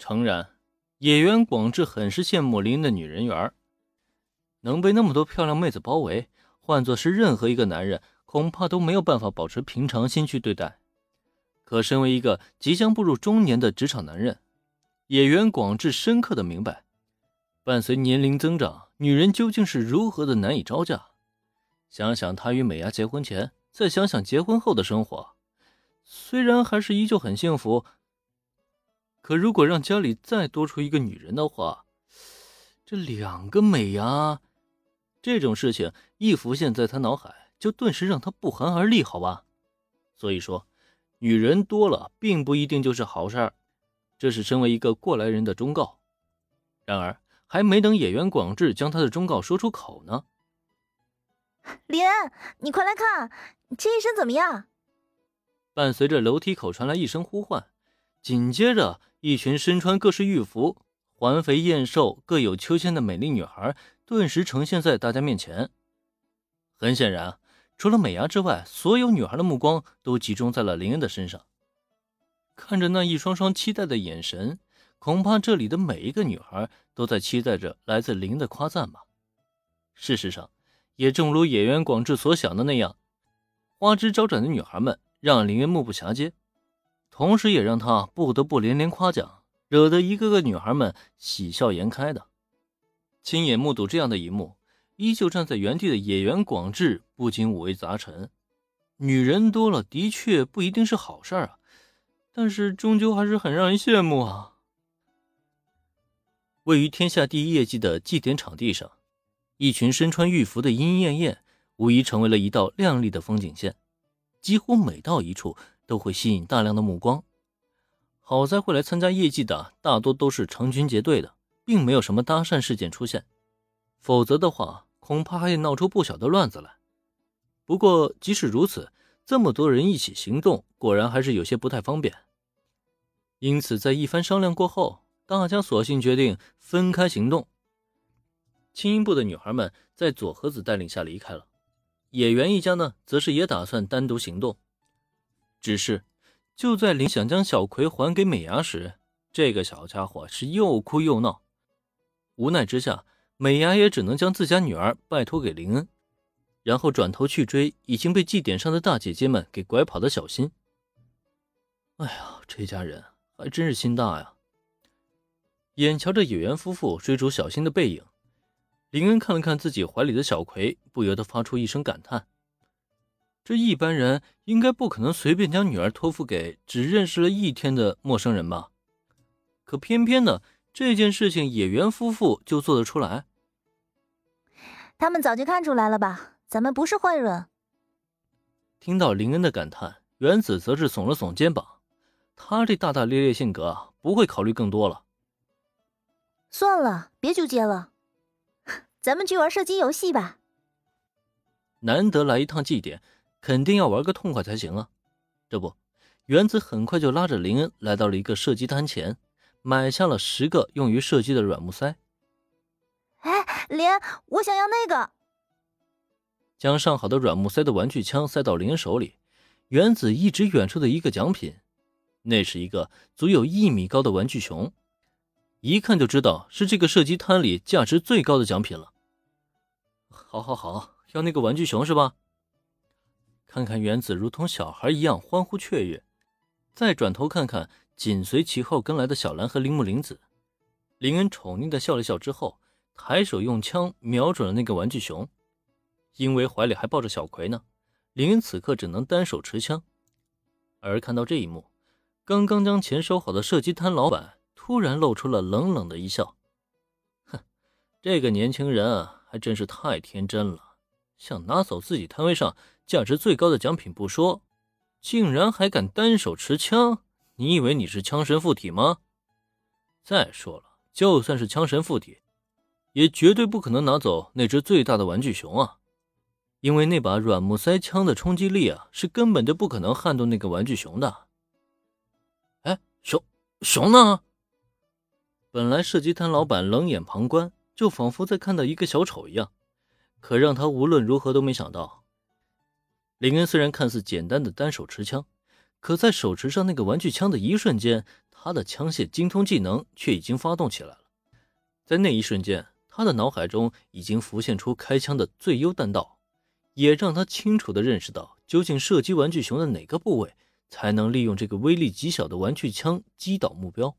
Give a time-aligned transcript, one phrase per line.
[0.00, 0.48] 诚然，
[0.96, 3.52] 野原广志很是羡慕林恩的女人缘，
[4.62, 10.78] 能被那么多漂亮妹子包围，换作是任何一个男人，恐怕都没有办法保持平常心去对待。
[11.64, 14.40] 可身为一个即将步入中年的职场男人，
[15.08, 16.84] 野原广志深刻的明白，
[17.62, 21.08] 伴随年龄增长，女人究竟是如何的难以招架。
[21.90, 25.34] 想想他与美伢结婚前，再想想结婚后的生活，
[26.02, 27.84] 虽然还是依旧很幸福，
[29.20, 31.84] 可如果让家里再多出一个女人的话，
[32.84, 34.40] 这两个美呀，
[35.22, 39.44] 这种事情一浮现在他脑海，就顿时让他不寒而栗，好吧？
[40.16, 40.66] 所以说，
[41.18, 43.54] 女人多了并不一定就是好事儿，
[44.18, 45.98] 这是身为一个过来人的忠告。
[46.84, 50.24] 然而，还没等野原广志将他的忠告说出口呢。
[51.86, 53.30] 林恩，你快来看，
[53.78, 54.64] 这一身怎么样？
[55.72, 57.68] 伴随着楼梯口传来一声呼唤，
[58.22, 60.76] 紧接着，一群身穿各式玉服、
[61.14, 65.70] 环肥燕瘦、各有秋千的美丽女孩顿时呈现在大家面前。
[66.76, 67.38] 很显然，
[67.78, 71.42] 除了美伢之外，所有女孩的目光都集中在了林恩的身上。
[72.56, 74.58] 看着那一双双期待的眼神，
[74.98, 79.04] 恐怕这里的每一个女孩都在期待着来自林的夸赞吧。
[79.94, 80.50] 事实上，
[80.96, 82.96] 也正如野原广志所想的那样，
[83.78, 86.34] 花枝招展的女孩们让林恩目不暇接，
[87.10, 92.26] 同时也让他不得不连连夸奖，惹得一个个女孩们喜笑颜开的。
[93.22, 94.56] 亲眼目睹这样的一幕，
[94.96, 98.30] 依旧站在原地的野原广志不禁五味杂陈。
[98.98, 101.58] 女人多了的确不一定是好事啊，
[102.32, 104.52] 但是终究还是很让人羡慕啊。
[106.64, 108.90] 位于天下第一业绩的祭典场地上。
[109.56, 111.42] 一群身穿玉服的莺莺燕燕，
[111.76, 113.76] 无疑成为了一道亮丽的风景线。
[114.40, 115.54] 几乎每到一处，
[115.90, 117.24] 都会吸引大量的目光。
[118.20, 123.26] 好在会来参加业绩的大多都是成群结队的，并没有什么搭讪事件出现。
[123.98, 126.76] 否则的话，恐怕还得闹出不小的乱子来。
[127.64, 128.92] 不过即使如此，
[129.26, 132.14] 这么多人一起行动，果然还是有些不太方便。
[133.40, 137.48] 因此，在一番商量过后，大家索性决定分开行动。
[138.72, 141.46] 青音部的女孩们在佐和子带领下离开了，
[142.10, 144.56] 野原一家呢，则是也打算单独行动。
[145.60, 146.04] 只是，
[146.56, 148.94] 就在林想将小葵还给美伢时，
[149.32, 151.42] 这个小家伙是又哭又闹。
[152.36, 153.04] 无奈之下，
[153.36, 155.88] 美伢也只能将自家女儿拜托给林恩，
[156.62, 160.50] 然后转头去追已经被祭典上的大姐姐们给拐跑的小新。
[161.96, 163.04] 哎呀，这家人
[163.36, 164.34] 还真是心大呀！
[165.74, 168.02] 眼瞧着野原夫妇追逐小新的背影。
[168.90, 172.26] 林恩看了看自己怀里的小葵，不由得发出一声感叹
[173.44, 178.70] ：“这一般人应该不可能随便将女儿托付给只认识了一天的陌生人吧？
[179.64, 180.42] 可偏偏呢，
[180.72, 183.24] 这件事情野原夫妇就做得出来。
[184.98, 186.38] 他们早就看出来了吧？
[186.46, 187.46] 咱们不是坏人。”
[188.80, 191.66] 听到林恩的感叹，原子则是耸了耸肩膀，
[192.34, 195.02] 他这大大咧咧性格不会考虑更多了。
[196.50, 197.92] 算了，别纠结了。
[199.00, 200.38] 咱们去玩射击游戏吧。
[201.80, 203.00] 难得来一趟祭典，
[203.40, 204.88] 肯定要玩个痛快才行啊！
[205.48, 205.74] 这不，
[206.26, 209.16] 原子很快就拉着林恩来到了一个射击摊前，
[209.62, 211.96] 买下了十个用于射击的软木塞。
[213.20, 213.86] 哎，林，
[214.26, 215.10] 我想要那个。
[216.58, 219.16] 将上好的软木塞的玩具枪塞到林恩手里，
[219.68, 221.56] 原子一直远处的一个奖品，
[222.22, 224.72] 那是一个足有一米高的玩具熊。
[225.60, 228.92] 一看就知道是这个射击摊里价值最高的奖品了。
[230.10, 232.14] 好，好，好，要那个玩具熊是吧？
[233.52, 236.04] 看看原子如同小孩一样欢呼雀跃，
[236.72, 240.20] 再转头看看紧随其后跟来的小兰和铃木玲子，
[240.98, 242.60] 林恩宠溺的笑了笑之后，
[242.94, 245.28] 抬手用枪瞄准了那个玩具熊。
[246.14, 247.64] 因为怀里还抱着小葵呢，
[248.12, 249.82] 林恩此刻只能单手持枪。
[250.78, 251.72] 而看到这一幕，
[252.24, 254.34] 刚刚将钱收好的射击摊老板。
[254.54, 256.36] 突然露出了冷冷的一笑，
[257.24, 257.40] 哼，
[258.00, 260.76] 这个年轻人啊，还真是太天真了，
[261.18, 262.54] 想拿走自己摊位上
[262.90, 264.42] 价值最高的奖品不说，
[265.00, 267.04] 竟然还敢单手持枪！
[267.36, 268.98] 你以为你是枪神附体吗？
[270.02, 272.18] 再说了，就算是枪神附体，
[272.90, 275.76] 也绝对不可能拿走那只最大的玩具熊啊，
[276.58, 281.28] 因为那把软木塞枪的冲击力啊，是根本就不可能撼动那个玩具熊的。
[282.62, 283.22] 哎，熊
[283.62, 284.22] 熊呢？
[285.52, 289.52] 本来射击摊老板冷眼旁观，就仿佛在看到一个小丑一样。
[290.18, 291.99] 可让他无论如何都没想到，
[293.20, 295.26] 林恩虽然看似简单的单手持枪，
[295.78, 301.02] 可在手持上那个玩具枪的一瞬间，他的枪械精通技能却已经发动起来了。
[301.84, 306.18] 在那一瞬间，他的脑海中已经浮现出开枪的最优弹道，
[306.72, 310.34] 也让他清楚地认识到，究竟射击玩具熊的哪个部位
[310.70, 313.94] 才能利用这个威力极小的玩具枪击倒目标。